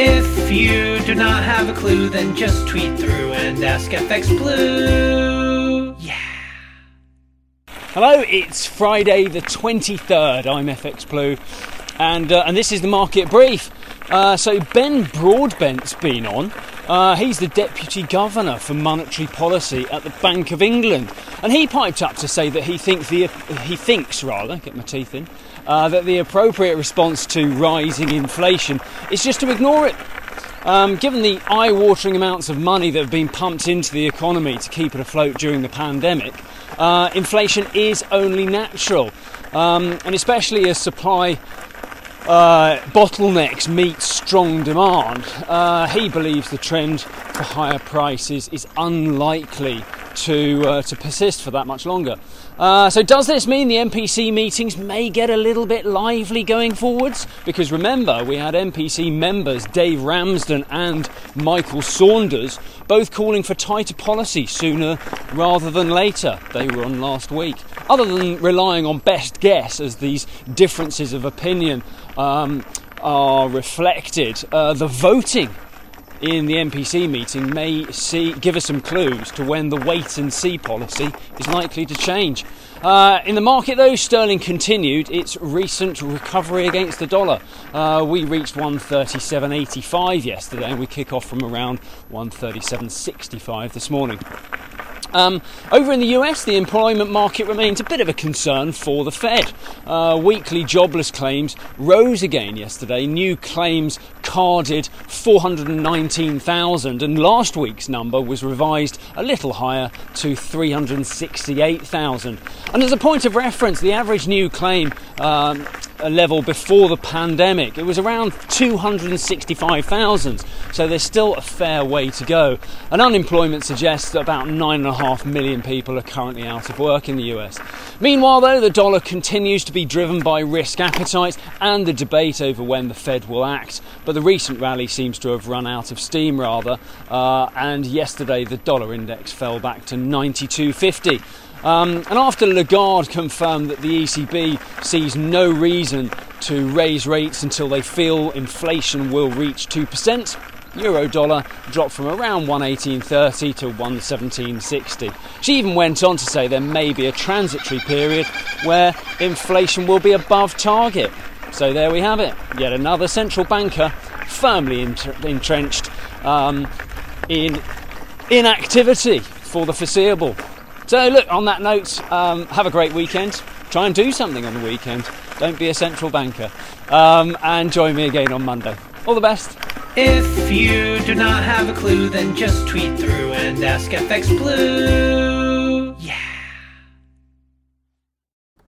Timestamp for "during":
35.38-35.62